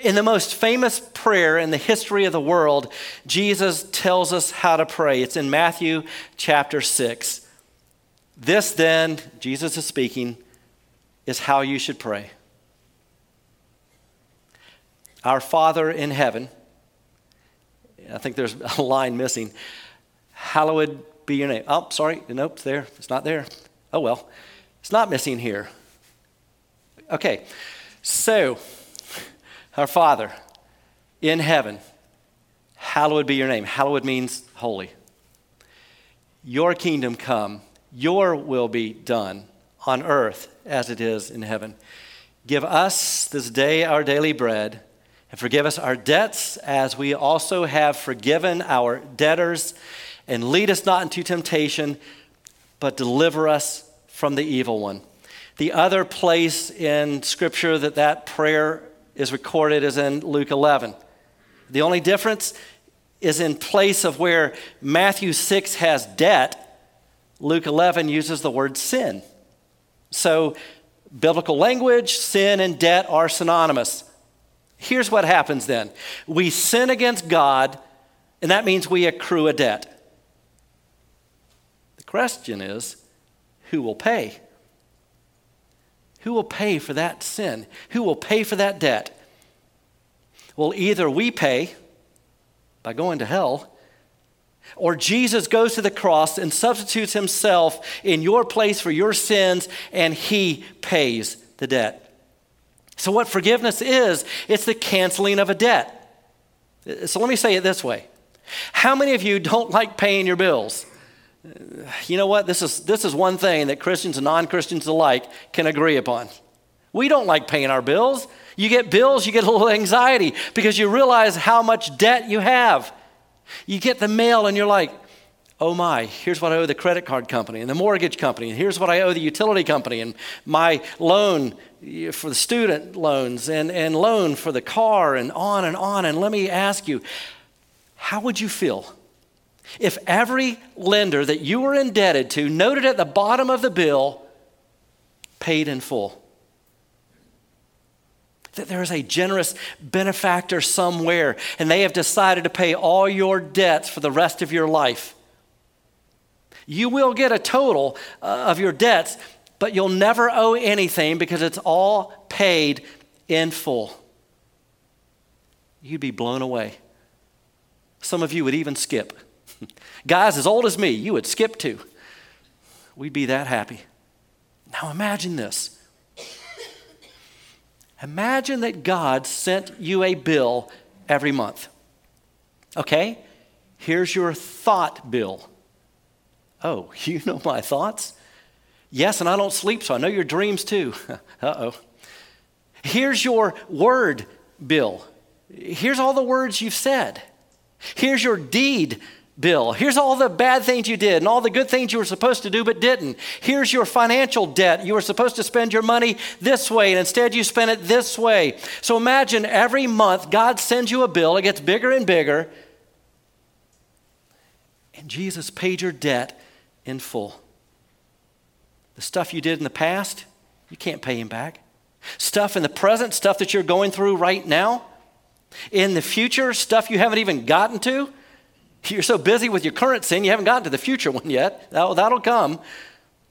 In 0.03 0.15
the 0.15 0.23
most 0.23 0.55
famous 0.55 0.99
prayer 1.13 1.57
in 1.57 1.71
the 1.71 1.77
history 1.77 2.25
of 2.25 2.31
the 2.31 2.41
world, 2.41 2.91
Jesus 3.25 3.87
tells 3.91 4.33
us 4.33 4.51
how 4.51 4.77
to 4.77 4.85
pray. 4.85 5.21
It's 5.21 5.37
in 5.37 5.49
Matthew 5.49 6.03
chapter 6.37 6.81
6. 6.81 7.47
This, 8.37 8.73
then, 8.73 9.19
Jesus 9.39 9.77
is 9.77 9.85
speaking, 9.85 10.37
is 11.25 11.39
how 11.39 11.61
you 11.61 11.79
should 11.79 11.99
pray. 11.99 12.31
Our 15.23 15.39
Father 15.39 15.91
in 15.91 16.11
heaven, 16.11 16.49
I 18.11 18.17
think 18.17 18.35
there's 18.35 18.55
a 18.77 18.81
line 18.81 19.17
missing. 19.17 19.53
Hallowed 20.33 21.05
be 21.25 21.35
your 21.35 21.47
name. 21.47 21.63
Oh, 21.67 21.87
sorry. 21.91 22.23
Nope, 22.27 22.53
it's 22.53 22.63
there. 22.63 22.87
It's 22.97 23.09
not 23.09 23.23
there. 23.23 23.45
Oh, 23.93 23.99
well. 23.99 24.27
It's 24.79 24.91
not 24.91 25.09
missing 25.09 25.37
here. 25.37 25.69
Okay. 27.11 27.45
So, 28.01 28.57
our 29.77 29.87
Father 29.87 30.31
in 31.21 31.39
heaven, 31.39 31.79
hallowed 32.75 33.25
be 33.27 33.35
your 33.35 33.47
name. 33.47 33.63
Hallowed 33.63 34.03
means 34.03 34.43
holy. 34.55 34.91
Your 36.43 36.73
kingdom 36.73 37.15
come, 37.15 37.61
your 37.93 38.35
will 38.35 38.67
be 38.67 38.93
done 38.93 39.45
on 39.85 40.03
earth 40.03 40.53
as 40.65 40.89
it 40.89 40.99
is 40.99 41.31
in 41.31 41.41
heaven. 41.41 41.75
Give 42.47 42.63
us 42.63 43.27
this 43.27 43.49
day 43.49 43.83
our 43.83 44.03
daily 44.03 44.33
bread, 44.33 44.81
and 45.29 45.39
forgive 45.39 45.65
us 45.65 45.79
our 45.79 45.95
debts 45.95 46.57
as 46.57 46.97
we 46.97 47.13
also 47.13 47.65
have 47.65 47.95
forgiven 47.95 48.61
our 48.61 48.99
debtors. 48.99 49.73
And 50.27 50.51
lead 50.51 50.69
us 50.69 50.85
not 50.85 51.03
into 51.03 51.23
temptation, 51.23 51.97
but 52.79 52.97
deliver 52.97 53.47
us 53.47 53.89
from 54.07 54.35
the 54.35 54.43
evil 54.43 54.79
one. 54.79 55.01
The 55.57 55.71
other 55.71 56.03
place 56.03 56.71
in 56.71 57.23
Scripture 57.23 57.77
that 57.77 57.95
that 57.95 58.25
prayer 58.25 58.83
is 59.21 59.31
recorded 59.31 59.83
as 59.83 59.97
in 59.97 60.21
Luke 60.21 60.49
11. 60.49 60.95
The 61.69 61.83
only 61.83 61.99
difference 61.99 62.53
is 63.21 63.39
in 63.39 63.55
place 63.55 64.03
of 64.03 64.19
where 64.19 64.55
Matthew 64.81 65.31
6 65.31 65.75
has 65.75 66.07
debt, 66.07 66.57
Luke 67.39 67.67
11 67.67 68.09
uses 68.09 68.41
the 68.41 68.49
word 68.49 68.77
sin. 68.77 69.21
So, 70.09 70.55
biblical 71.17 71.57
language, 71.57 72.13
sin, 72.13 72.59
and 72.59 72.79
debt 72.79 73.05
are 73.09 73.29
synonymous. 73.29 74.03
Here's 74.77 75.11
what 75.11 75.23
happens 75.23 75.67
then 75.67 75.91
we 76.25 76.49
sin 76.49 76.89
against 76.89 77.27
God, 77.27 77.77
and 78.41 78.49
that 78.49 78.65
means 78.65 78.89
we 78.89 79.05
accrue 79.05 79.47
a 79.47 79.53
debt. 79.53 79.87
The 81.97 82.03
question 82.03 82.59
is 82.59 82.95
who 83.69 83.83
will 83.83 83.95
pay? 83.95 84.39
Who 86.21 86.33
will 86.33 86.43
pay 86.43 86.79
for 86.79 86.93
that 86.93 87.23
sin? 87.23 87.65
Who 87.89 88.03
will 88.03 88.15
pay 88.15 88.43
for 88.43 88.55
that 88.55 88.79
debt? 88.79 89.17
Well, 90.55 90.73
either 90.75 91.09
we 91.09 91.31
pay 91.31 91.73
by 92.83 92.93
going 92.93 93.19
to 93.19 93.25
hell, 93.25 93.71
or 94.75 94.95
Jesus 94.95 95.47
goes 95.47 95.75
to 95.75 95.81
the 95.81 95.91
cross 95.91 96.37
and 96.37 96.53
substitutes 96.53 97.13
himself 97.13 97.85
in 98.03 98.21
your 98.21 98.45
place 98.45 98.79
for 98.79 98.91
your 98.91 99.13
sins, 99.13 99.67
and 99.91 100.13
he 100.13 100.63
pays 100.81 101.37
the 101.57 101.67
debt. 101.67 102.11
So, 102.95 103.11
what 103.11 103.27
forgiveness 103.27 103.81
is, 103.81 104.23
it's 104.47 104.65
the 104.65 104.75
canceling 104.75 105.39
of 105.39 105.49
a 105.49 105.55
debt. 105.55 105.97
Uh, 106.87 107.07
so, 107.07 107.19
let 107.19 107.29
me 107.29 107.35
say 107.35 107.55
it 107.55 107.63
this 107.63 107.83
way 107.83 108.05
How 108.73 108.95
many 108.95 109.15
of 109.15 109.23
you 109.23 109.39
don't 109.39 109.71
like 109.71 109.97
paying 109.97 110.27
your 110.27 110.35
bills? 110.35 110.85
You 112.07 112.17
know 112.17 112.27
what? 112.27 112.45
This 112.45 112.61
is, 112.61 112.81
this 112.81 113.03
is 113.03 113.15
one 113.15 113.37
thing 113.37 113.67
that 113.67 113.79
Christians 113.79 114.17
and 114.17 114.25
non 114.25 114.47
Christians 114.47 114.85
alike 114.87 115.25
can 115.53 115.67
agree 115.67 115.97
upon. 115.97 116.27
We 116.93 117.07
don't 117.07 117.25
like 117.25 117.47
paying 117.47 117.69
our 117.71 117.81
bills. 117.81 118.27
You 118.55 118.69
get 118.69 118.91
bills, 118.91 119.25
you 119.25 119.31
get 119.31 119.45
a 119.45 119.51
little 119.51 119.69
anxiety 119.69 120.33
because 120.53 120.77
you 120.77 120.89
realize 120.89 121.35
how 121.35 121.63
much 121.63 121.97
debt 121.97 122.29
you 122.29 122.39
have. 122.39 122.93
You 123.65 123.79
get 123.79 123.99
the 123.99 124.07
mail 124.07 124.45
and 124.45 124.55
you're 124.55 124.67
like, 124.67 124.91
oh 125.59 125.73
my, 125.73 126.05
here's 126.05 126.41
what 126.41 126.51
I 126.51 126.57
owe 126.57 126.65
the 126.65 126.75
credit 126.75 127.05
card 127.05 127.27
company 127.27 127.61
and 127.61 127.69
the 127.69 127.75
mortgage 127.75 128.17
company, 128.17 128.49
and 128.49 128.57
here's 128.57 128.79
what 128.79 128.89
I 128.89 129.01
owe 129.01 129.13
the 129.13 129.19
utility 129.19 129.63
company 129.63 129.99
and 130.01 130.15
my 130.45 130.81
loan 130.99 131.55
for 132.11 132.29
the 132.29 132.35
student 132.35 132.95
loans 132.95 133.47
and, 133.47 133.71
and 133.71 133.95
loan 133.95 134.35
for 134.35 134.51
the 134.51 134.61
car 134.61 135.15
and 135.15 135.31
on 135.31 135.63
and 135.65 135.77
on. 135.77 136.05
And 136.05 136.19
let 136.19 136.31
me 136.31 136.49
ask 136.49 136.87
you, 136.87 137.01
how 137.95 138.19
would 138.21 138.39
you 138.39 138.49
feel 138.49 138.93
if 139.79 139.97
every 140.07 140.59
lender 140.75 141.25
that 141.25 141.41
you 141.41 141.61
were 141.61 141.73
indebted 141.73 142.29
to 142.31 142.49
noted 142.49 142.85
at 142.85 142.97
the 142.97 143.05
bottom 143.05 143.49
of 143.49 143.61
the 143.61 143.71
bill, 143.71 144.21
paid 145.39 145.67
in 145.67 145.79
full? 145.79 146.21
that 148.53 148.67
there 148.67 148.81
is 148.81 148.91
a 148.91 149.01
generous 149.01 149.55
benefactor 149.81 150.61
somewhere, 150.61 151.37
and 151.57 151.71
they 151.71 151.81
have 151.81 151.93
decided 151.93 152.43
to 152.43 152.49
pay 152.49 152.73
all 152.73 153.07
your 153.07 153.39
debts 153.39 153.89
for 153.89 154.01
the 154.01 154.11
rest 154.11 154.41
of 154.41 154.51
your 154.51 154.67
life. 154.67 155.15
You 156.65 156.89
will 156.89 157.13
get 157.13 157.31
a 157.31 157.39
total 157.39 157.97
uh, 158.21 158.45
of 158.47 158.59
your 158.59 158.71
debts, 158.71 159.17
but 159.59 159.73
you'll 159.73 159.89
never 159.89 160.29
owe 160.29 160.53
anything 160.53 161.17
because 161.17 161.41
it's 161.41 161.57
all 161.59 162.25
paid 162.29 162.83
in 163.27 163.51
full. 163.51 163.97
You'd 165.81 166.01
be 166.01 166.11
blown 166.11 166.41
away. 166.41 166.75
Some 168.01 168.21
of 168.21 168.33
you 168.33 168.43
would 168.43 168.53
even 168.53 168.75
skip. 168.75 169.17
Guys 170.07 170.37
as 170.37 170.47
old 170.47 170.65
as 170.65 170.77
me, 170.77 170.89
you 170.89 171.13
would 171.13 171.25
skip 171.25 171.57
too. 171.57 171.79
We'd 172.95 173.13
be 173.13 173.25
that 173.27 173.47
happy. 173.47 173.81
Now 174.71 174.91
imagine 174.91 175.35
this. 175.35 175.77
Imagine 178.01 178.61
that 178.61 178.83
God 178.83 179.27
sent 179.27 179.79
you 179.79 180.03
a 180.03 180.15
bill 180.15 180.71
every 181.07 181.31
month. 181.31 181.67
Okay? 182.75 183.19
Here's 183.77 184.15
your 184.15 184.33
thought 184.33 185.11
bill. 185.11 185.49
Oh, 186.63 186.91
you 187.03 187.21
know 187.25 187.41
my 187.45 187.61
thoughts? 187.61 188.13
Yes, 188.89 189.21
and 189.21 189.29
I 189.29 189.37
don't 189.37 189.53
sleep, 189.53 189.83
so 189.83 189.95
I 189.95 189.97
know 189.97 190.07
your 190.07 190.23
dreams 190.23 190.63
too. 190.63 190.93
uh 191.09 191.17
oh. 191.41 191.75
Here's 192.83 193.23
your 193.23 193.53
word 193.69 194.25
bill. 194.65 195.05
Here's 195.53 195.99
all 195.99 196.13
the 196.13 196.23
words 196.23 196.61
you've 196.61 196.73
said. 196.73 197.21
Here's 197.95 198.23
your 198.23 198.37
deed 198.37 198.99
bill. 199.39 199.71
Here's 199.73 199.97
all 199.97 200.15
the 200.15 200.29
bad 200.29 200.63
things 200.63 200.87
you 200.87 200.97
did 200.97 201.17
and 201.17 201.27
all 201.27 201.41
the 201.41 201.49
good 201.49 201.69
things 201.69 201.91
you 201.91 201.99
were 201.99 202.05
supposed 202.05 202.43
to 202.43 202.49
do 202.49 202.63
but 202.63 202.79
didn't. 202.79 203.17
Here's 203.41 203.73
your 203.73 203.85
financial 203.85 204.45
debt. 204.45 204.85
You 204.85 204.93
were 204.93 205.01
supposed 205.01 205.35
to 205.37 205.43
spend 205.43 205.73
your 205.73 205.81
money 205.81 206.17
this 206.39 206.69
way 206.69 206.91
and 206.91 206.99
instead 206.99 207.33
you 207.33 207.43
spent 207.43 207.71
it 207.71 207.87
this 207.87 208.17
way. 208.19 208.57
So 208.81 208.97
imagine 208.97 209.45
every 209.45 209.87
month 209.87 210.29
God 210.29 210.59
sends 210.59 210.91
you 210.91 211.03
a 211.03 211.07
bill, 211.07 211.37
it 211.37 211.43
gets 211.43 211.59
bigger 211.59 211.91
and 211.91 212.05
bigger, 212.05 212.49
and 214.93 215.09
Jesus 215.09 215.49
paid 215.49 215.81
your 215.81 215.91
debt 215.91 216.39
in 216.85 216.99
full. 216.99 217.41
The 218.95 219.01
stuff 219.01 219.33
you 219.33 219.41
did 219.41 219.57
in 219.57 219.63
the 219.63 219.69
past, 219.69 220.25
you 220.69 220.77
can't 220.77 221.01
pay 221.01 221.19
him 221.19 221.27
back. 221.27 221.59
Stuff 222.17 222.55
in 222.55 222.63
the 222.63 222.69
present, 222.69 223.13
stuff 223.13 223.37
that 223.39 223.53
you're 223.53 223.63
going 223.63 223.91
through 223.91 224.17
right 224.17 224.45
now. 224.45 224.85
In 225.71 225.93
the 225.95 226.01
future, 226.01 226.53
stuff 226.53 226.89
you 226.89 226.99
haven't 226.99 227.19
even 227.19 227.45
gotten 227.45 227.79
to. 227.79 228.11
You're 228.87 229.01
so 229.03 229.17
busy 229.17 229.49
with 229.49 229.63
your 229.63 229.73
current 229.73 230.03
sin, 230.03 230.23
you 230.23 230.31
haven't 230.31 230.45
gotten 230.45 230.63
to 230.63 230.69
the 230.69 230.77
future 230.77 231.11
one 231.11 231.29
yet. 231.29 231.69
That'll, 231.71 231.95
that'll 231.95 232.21
come. 232.21 232.59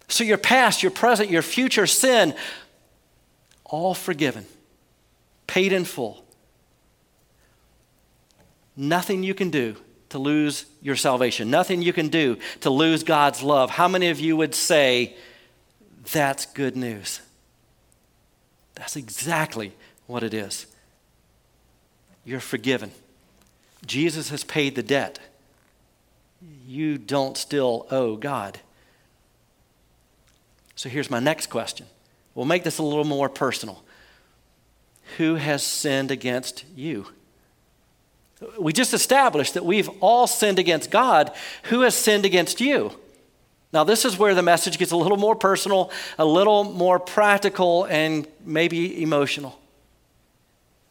So 0.09 0.25
your 0.25 0.38
past, 0.38 0.83
your 0.83 0.92
present, 0.92 1.30
your 1.30 1.42
future 1.42 1.87
sin, 1.87 2.35
all 3.64 3.95
forgiven, 3.95 4.47
paid 5.47 5.73
in 5.73 5.85
full. 5.85 6.25
Nothing 8.76 9.23
you 9.23 9.35
can 9.35 9.50
do 9.50 9.76
to 10.09 10.19
lose 10.19 10.66
your 10.83 10.97
salvation, 10.97 11.50
nothing 11.50 11.83
you 11.83 11.92
can 11.92 12.09
do 12.09 12.38
to 12.61 12.71
lose 12.71 13.04
God's 13.04 13.42
love. 13.42 13.71
How 13.71 13.87
many 13.87 14.09
of 14.09 14.19
you 14.19 14.37
would 14.37 14.54
say 14.54 15.14
that's 16.12 16.47
good 16.47 16.76
news? 16.76 17.21
That's 18.75 18.97
exactly 18.97 19.73
what 20.07 20.25
it 20.25 20.35
is. 20.35 20.66
You're 22.25 22.40
forgiven. 22.40 22.90
Jesus 23.87 24.30
has 24.30 24.42
paid 24.42 24.75
the 24.75 24.83
debt. 24.83 25.21
You 26.66 26.99
don't 26.99 27.37
still 27.37 27.87
owe 27.90 28.16
God. 28.16 28.61
So 30.75 30.88
here's 30.88 31.11
my 31.11 31.20
next 31.20 31.49
question. 31.49 31.87
We'll 32.35 32.47
make 32.47 32.64
this 32.64 32.78
a 32.78 32.82
little 32.82 33.04
more 33.04 33.28
personal. 33.28 33.82
Who 35.18 35.35
has 35.35 35.62
sinned 35.62 36.11
against 36.11 36.64
you? 36.75 37.06
We 38.59 38.73
just 38.73 38.94
established 38.94 39.54
that 39.54 39.64
we've 39.64 39.90
all 40.00 40.26
sinned 40.26 40.59
against 40.59 40.90
God. 40.90 41.32
Who 41.64 41.82
has 41.82 41.94
sinned 41.94 42.25
against 42.25 42.61
you? 42.61 42.92
Now, 43.73 43.85
this 43.85 44.04
is 44.04 44.18
where 44.18 44.35
the 44.35 44.42
message 44.42 44.78
gets 44.78 44.90
a 44.90 44.97
little 44.97 45.16
more 45.16 45.37
personal, 45.37 45.90
a 46.18 46.25
little 46.25 46.64
more 46.64 46.99
practical, 46.99 47.85
and 47.85 48.26
maybe 48.44 49.02
emotional. 49.02 49.61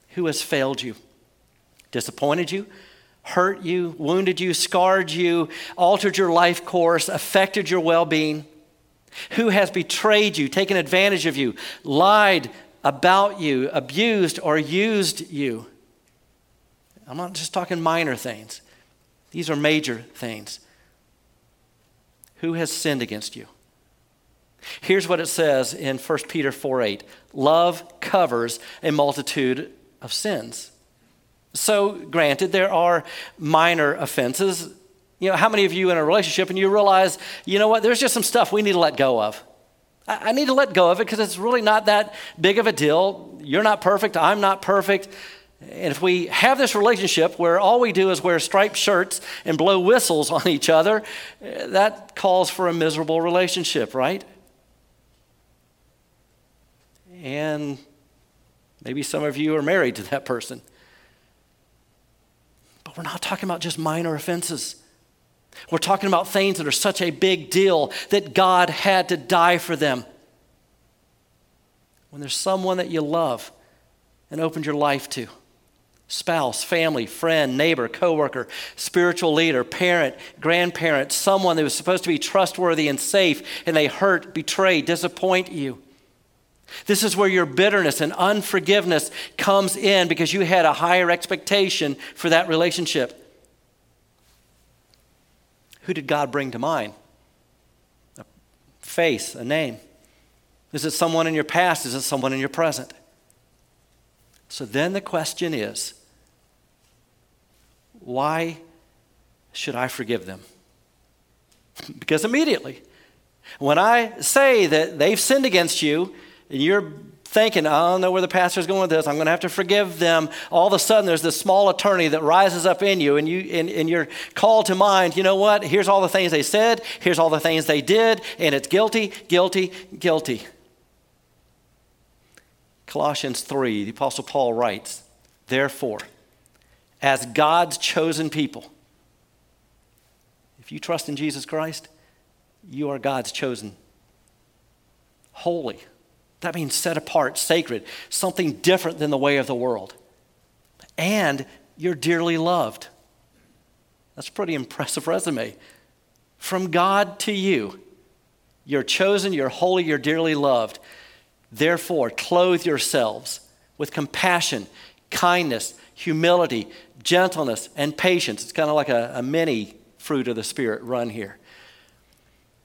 Who 0.10 0.28
has 0.28 0.42
failed 0.42 0.82
you? 0.82 0.96
Disappointed 1.92 2.52
you? 2.52 2.68
Hurt 3.30 3.62
you? 3.62 3.94
Wounded 4.00 4.40
you? 4.40 4.56
Scarred 4.56 5.12
you? 5.12 5.50
Altered 5.78 6.18
your 6.18 6.32
life 6.32 6.66
course? 6.66 7.08
Affected 7.10 7.70
your 7.70 7.80
well 7.80 8.06
being? 8.06 8.44
Who 9.32 9.50
has 9.50 9.70
betrayed 9.70 10.36
you, 10.36 10.48
taken 10.48 10.76
advantage 10.76 11.28
of 11.28 11.38
you, 11.38 11.54
lied 11.84 12.50
about 12.84 13.40
you, 13.40 13.70
abused 13.70 14.40
or 14.42 14.58
used 14.58 15.30
you? 15.30 15.68
I'm 17.06 17.18
not 17.18 17.34
just 17.34 17.54
talking 17.54 17.80
minor 17.80 18.16
things, 18.16 18.62
these 19.30 19.48
are 19.48 19.56
major 19.56 20.06
things. 20.16 20.60
Who 22.38 22.54
has 22.54 22.72
sinned 22.72 23.04
against 23.04 23.36
you? 23.36 23.46
Here's 24.82 25.08
what 25.08 25.20
it 25.20 25.28
says 25.28 25.76
in 25.76 26.00
1 26.00 26.20
Peter 26.28 26.52
4 26.52 26.82
8 26.82 27.04
Love 27.34 28.00
covers 28.00 28.60
a 28.82 28.92
multitude 28.92 29.72
of 30.02 30.14
sins. 30.14 30.72
So, 31.54 31.94
granted, 31.94 32.52
there 32.52 32.72
are 32.72 33.04
minor 33.38 33.96
offenses. 33.96 34.70
You 35.20 35.32
know, 35.32 35.36
how 35.36 35.50
many 35.50 35.66
of 35.66 35.74
you 35.74 35.90
in 35.92 35.98
a 35.98 36.04
relationship 36.04 36.50
and 36.50 36.58
you 36.58 36.70
realize, 36.70 37.18
you 37.46 37.60
know 37.60 37.68
what, 37.68 37.84
there's 37.84 38.00
just 38.00 38.14
some 38.14 38.24
stuff 38.24 38.52
we 38.52 38.62
need 38.62 38.74
to 38.74 38.80
let 38.80 38.98
go 38.98 39.22
of? 39.22 39.44
I, 40.08 40.32
need 40.32 40.48
to 40.48 40.54
let 40.54 40.74
go 40.74 40.90
of 40.90 41.00
it 41.00 41.06
because 41.06 41.20
it's 41.20 41.38
really 41.38 41.62
not 41.62 41.86
that 41.86 42.16
big 42.40 42.58
of 42.58 42.66
a 42.66 42.72
deal. 42.72 43.38
You're 43.44 43.64
not 43.64 43.82
perfect, 43.82 44.18
I'm 44.18 44.42
not 44.42 44.62
perfect. 44.62 45.08
And 45.62 45.92
if 45.92 46.02
we 46.02 46.28
have 46.28 46.58
this 46.58 46.74
relationship 46.74 47.38
where 47.38 47.60
all 47.60 47.80
we 47.80 47.92
do 47.92 48.10
is 48.12 48.24
wear 48.24 48.40
striped 48.40 48.78
shirts 48.78 49.22
and 49.46 49.58
blow 49.58 49.80
whistles 49.80 50.32
on 50.32 50.48
each 50.48 50.70
other, 50.70 51.04
eh, 51.42 51.68
that 51.68 52.16
calls 52.16 52.50
for 52.50 52.68
a 52.68 52.74
miserable 52.74 53.22
relationship, 53.22 53.94
right? 53.94 54.24
And 57.22 57.78
maybe 58.84 59.04
some 59.04 59.24
of 59.24 59.36
you 59.36 59.56
are 59.58 59.62
married 59.62 59.98
to 59.98 60.04
that 60.04 60.26
person. 60.26 60.62
We're 63.00 63.04
not 63.04 63.22
talking 63.22 63.48
about 63.48 63.62
just 63.62 63.80
minor 63.80 64.14
offenses. 64.14 64.76
We're 65.72 65.78
talking 65.78 66.08
about 66.08 66.28
things 66.28 66.58
that 66.58 66.68
are 66.68 66.72
such 66.72 67.02
a 67.02 67.12
big 67.12 67.50
deal 67.50 67.94
that 68.10 68.34
God 68.34 68.70
had 68.70 69.08
to 69.08 69.16
die 69.16 69.58
for 69.58 69.78
them. 69.78 70.04
When 72.10 72.20
there's 72.20 72.36
someone 72.36 72.76
that 72.76 72.90
you 72.90 73.00
love 73.00 73.54
and 74.30 74.42
opened 74.42 74.66
your 74.66 74.76
life 74.76 75.08
to, 75.12 75.28
spouse, 76.10 76.62
family, 76.62 77.06
friend, 77.06 77.58
neighbor, 77.58 77.88
coworker, 77.88 78.50
spiritual 78.76 79.34
leader, 79.34 79.64
parent, 79.64 80.18
grandparent, 80.42 81.14
someone 81.14 81.56
that 81.56 81.64
was 81.64 81.74
supposed 81.74 82.04
to 82.04 82.10
be 82.10 82.20
trustworthy 82.20 82.90
and 82.90 83.00
safe, 83.00 83.64
and 83.66 83.78
they 83.78 83.88
hurt, 83.88 84.34
betray, 84.34 84.82
disappoint 84.82 85.54
you. 85.54 85.82
This 86.86 87.04
is 87.04 87.16
where 87.16 87.28
your 87.28 87.46
bitterness 87.46 88.02
and 88.02 88.14
unforgiveness 88.14 89.12
comes 89.38 89.76
in 89.76 90.08
because 90.08 90.34
you 90.34 90.42
had 90.42 90.66
a 90.66 90.74
higher 90.74 91.10
expectation 91.12 91.96
for 92.16 92.30
that 92.30 92.48
relationship. 92.48 93.16
Who 95.84 95.94
did 95.94 96.08
God 96.08 96.32
bring 96.32 96.52
to 96.52 96.60
mind? 96.60 96.94
A 98.18 98.26
face, 98.82 99.36
a 99.36 99.44
name. 99.44 99.78
Is 100.72 100.86
it 100.86 100.92
someone 100.92 101.26
in 101.26 101.34
your 101.34 101.44
past? 101.44 101.86
Is 101.86 101.96
it 101.96 102.02
someone 102.02 102.34
in 102.34 102.40
your 102.40 102.50
present? 102.50 102.94
So 104.50 104.66
then 104.66 104.94
the 104.94 105.02
question 105.02 105.54
is 105.54 105.94
why 108.00 108.58
should 109.52 109.76
I 109.76 109.88
forgive 109.88 110.26
them? 110.26 110.42
because 112.00 112.24
immediately, 112.24 112.82
when 113.58 113.78
I 113.78 114.20
say 114.22 114.68
that 114.68 115.00
they've 115.00 115.20
sinned 115.20 115.46
against 115.46 115.82
you, 115.82 116.14
and 116.50 116.62
you're 116.62 116.94
thinking, 117.30 117.68
I 117.68 117.92
don't 117.92 118.02
know 118.02 118.12
where 118.12 118.22
the 118.22 118.28
pastor's 118.28 118.66
going 118.66 118.82
with 118.82 118.90
this. 118.90 119.06
I'm 119.06 119.16
going 119.16 119.26
to 119.26 119.32
have 119.32 119.42
to 119.42 119.50
forgive 119.50 120.00
them. 120.00 120.30
All 120.50 120.66
of 120.66 120.74
a 120.74 120.80
sudden, 120.80 121.06
there's 121.06 121.22
this 121.22 121.40
small 121.40 121.70
attorney 121.70 122.08
that 122.08 122.24
rises 122.24 122.66
up 122.66 122.82
in 122.82 123.00
you, 123.00 123.18
and, 123.18 123.30
you, 123.30 123.42
and, 123.52 123.70
and 123.70 123.88
you're 123.88 124.08
called 124.34 124.66
to 124.66 124.76
mind, 124.76 125.16
you 125.16 125.22
know 125.22 125.36
what? 125.36 125.64
Here's 125.64 125.88
all 125.88 126.02
the 126.02 126.10
things 126.10 126.32
they 126.32 126.42
said, 126.42 126.82
here's 127.00 127.20
all 127.20 127.30
the 127.30 127.40
things 127.40 127.68
they 127.68 127.82
did, 127.82 128.22
and 128.40 128.56
it's 128.56 128.68
guilty, 128.68 129.14
guilty, 129.28 129.72
guilty. 129.98 130.42
Colossians 132.88 133.42
3, 133.42 133.84
the 133.84 133.92
Apostle 133.92 134.24
Paul 134.24 134.54
writes, 134.54 135.04
Therefore, 135.48 136.00
as 137.02 137.28
God's 137.28 137.78
chosen 137.78 138.32
people. 138.32 138.72
If 140.60 140.72
you 140.72 140.80
trust 140.80 141.08
in 141.10 141.16
Jesus 141.16 141.46
Christ, 141.46 141.88
you 142.70 142.90
are 142.90 142.98
God's 142.98 143.32
chosen. 143.32 143.76
Holy. 145.32 145.80
That 146.42 146.56
means 146.56 146.74
set 146.74 146.98
apart, 146.98 147.38
sacred, 147.38 147.84
something 148.10 148.54
different 148.54 149.00
than 149.00 149.10
the 149.10 149.18
way 149.18 149.38
of 149.38 149.48
the 149.48 149.56
world. 149.56 149.94
And 150.98 151.46
you're 151.78 151.96
dearly 151.96 152.38
loved. 152.38 152.88
That's 154.16 154.30
a 154.30 154.32
pretty 154.32 154.54
impressive 154.54 155.08
resume. 155.08 155.56
From 156.38 156.72
God 156.72 157.20
to 157.20 157.32
you, 157.32 157.80
you're 158.66 158.84
chosen, 158.84 159.34
you're 159.34 159.50
holy, 159.50 159.84
you're 159.84 159.98
dearly 159.98 160.36
loved. 160.36 160.80
Therefore, 161.52 162.10
clothe 162.10 162.66
yourselves 162.66 163.42
with 163.78 163.92
compassion, 163.92 164.68
kindness, 165.10 165.74
humility, 165.94 166.68
gentleness, 167.04 167.70
and 167.76 167.98
patience. 167.98 168.44
It's 168.44 168.52
kind 168.52 168.70
of 168.70 168.76
like 168.76 168.90
a, 168.90 169.14
a 169.16 169.24
mini 169.24 169.76
fruit 169.98 170.28
of 170.28 170.36
the 170.36 170.44
Spirit 170.44 170.82
run 170.84 171.10
here. 171.10 171.38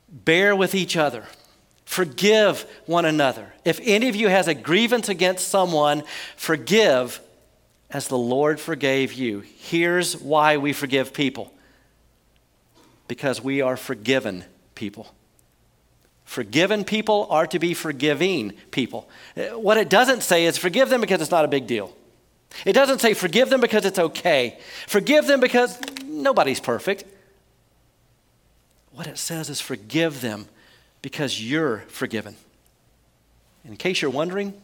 Bear 0.08 0.54
with 0.54 0.74
each 0.74 0.96
other. 0.96 1.24
Forgive 1.84 2.66
one 2.86 3.04
another. 3.04 3.52
If 3.64 3.80
any 3.82 4.08
of 4.08 4.16
you 4.16 4.28
has 4.28 4.48
a 4.48 4.54
grievance 4.54 5.08
against 5.08 5.48
someone, 5.48 6.02
forgive 6.36 7.20
as 7.90 8.08
the 8.08 8.18
Lord 8.18 8.58
forgave 8.58 9.12
you. 9.12 9.40
Here's 9.40 10.16
why 10.16 10.56
we 10.56 10.72
forgive 10.72 11.12
people 11.12 11.52
because 13.06 13.42
we 13.42 13.60
are 13.60 13.76
forgiven 13.76 14.44
people. 14.74 15.14
Forgiven 16.24 16.84
people 16.84 17.26
are 17.30 17.46
to 17.46 17.58
be 17.58 17.74
forgiving 17.74 18.52
people. 18.70 19.08
What 19.36 19.76
it 19.76 19.90
doesn't 19.90 20.22
say 20.22 20.46
is 20.46 20.56
forgive 20.56 20.88
them 20.88 21.00
because 21.00 21.20
it's 21.20 21.30
not 21.30 21.44
a 21.44 21.48
big 21.48 21.66
deal. 21.66 21.94
It 22.64 22.72
doesn't 22.72 23.00
say 23.00 23.14
forgive 23.14 23.50
them 23.50 23.60
because 23.60 23.84
it's 23.84 23.98
okay. 23.98 24.58
Forgive 24.86 25.26
them 25.26 25.40
because 25.40 25.78
nobody's 26.04 26.60
perfect. 26.60 27.04
What 28.92 29.06
it 29.06 29.18
says 29.18 29.50
is 29.50 29.60
forgive 29.60 30.20
them 30.20 30.48
because 31.04 31.38
you're 31.38 31.80
forgiven. 31.88 32.34
In 33.66 33.76
case 33.76 34.00
you're 34.00 34.10
wondering, 34.10 34.54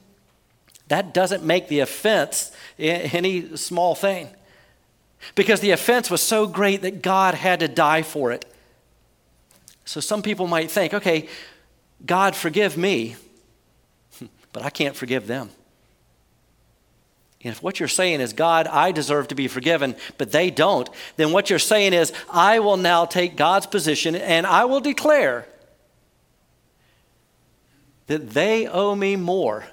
that 0.88 1.12
doesn't 1.12 1.44
make 1.44 1.68
the 1.68 1.80
offense 1.80 2.50
any 2.78 3.58
small 3.58 3.94
thing. 3.94 4.30
Because 5.34 5.60
the 5.60 5.72
offense 5.72 6.10
was 6.10 6.22
so 6.22 6.46
great 6.46 6.80
that 6.80 7.02
God 7.02 7.34
had 7.34 7.60
to 7.60 7.68
die 7.68 8.00
for 8.00 8.32
it. 8.32 8.46
So 9.84 10.00
some 10.00 10.22
people 10.22 10.46
might 10.46 10.70
think, 10.70 10.94
okay, 10.94 11.28
God, 12.06 12.34
forgive 12.34 12.74
me, 12.74 13.16
but 14.54 14.62
I 14.62 14.70
can't 14.70 14.96
forgive 14.96 15.26
them. 15.26 15.50
And 17.44 17.52
if 17.52 17.62
what 17.62 17.78
you're 17.78 17.86
saying 17.86 18.22
is, 18.22 18.32
God, 18.32 18.66
I 18.66 18.92
deserve 18.92 19.28
to 19.28 19.34
be 19.34 19.46
forgiven, 19.46 19.94
but 20.16 20.32
they 20.32 20.50
don't, 20.50 20.88
then 21.16 21.32
what 21.32 21.50
you're 21.50 21.58
saying 21.58 21.92
is, 21.92 22.14
I 22.30 22.60
will 22.60 22.78
now 22.78 23.04
take 23.04 23.36
God's 23.36 23.66
position 23.66 24.16
and 24.16 24.46
I 24.46 24.64
will 24.64 24.80
declare 24.80 25.46
that 28.10 28.30
they 28.30 28.66
owe 28.66 28.92
me 28.92 29.14
more 29.14 29.64